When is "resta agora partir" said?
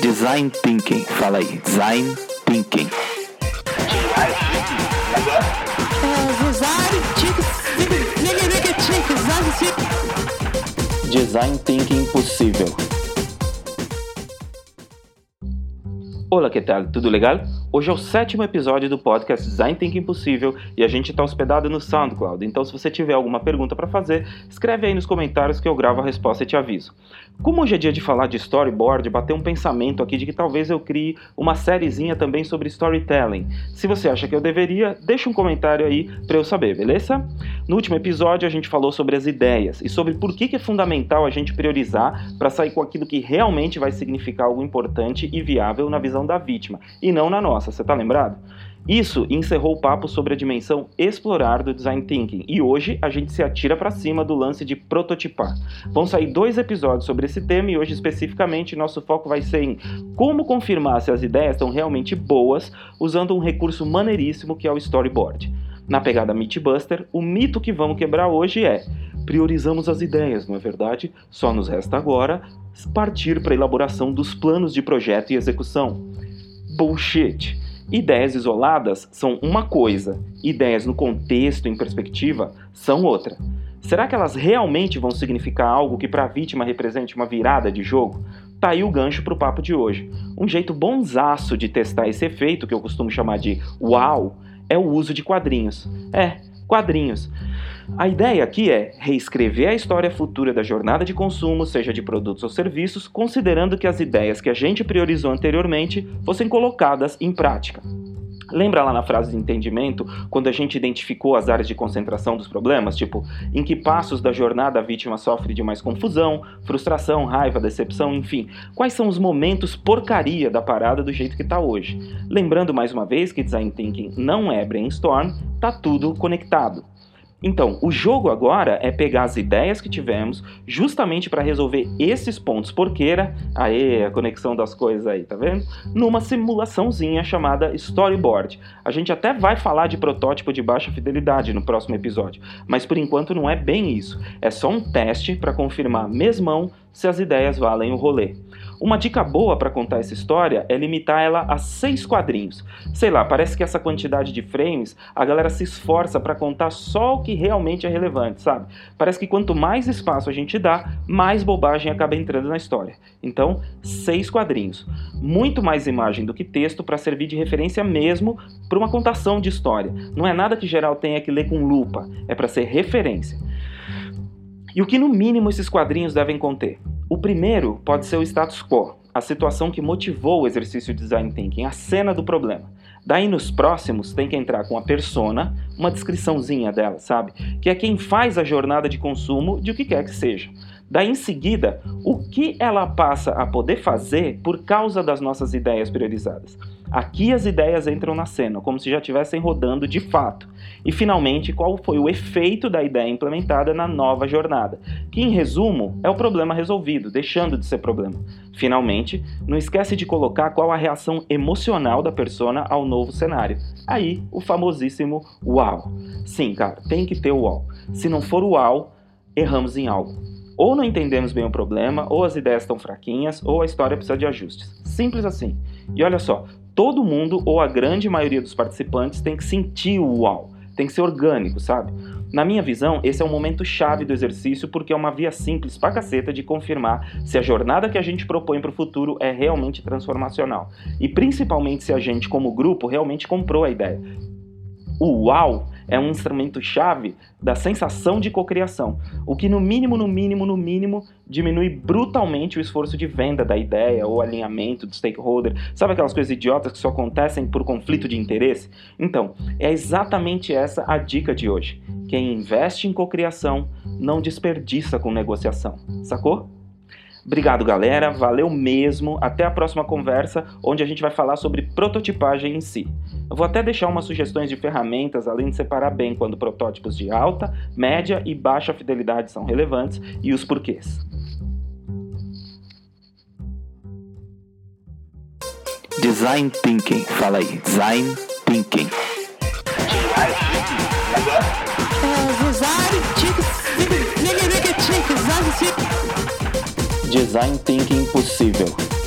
71.66-73.42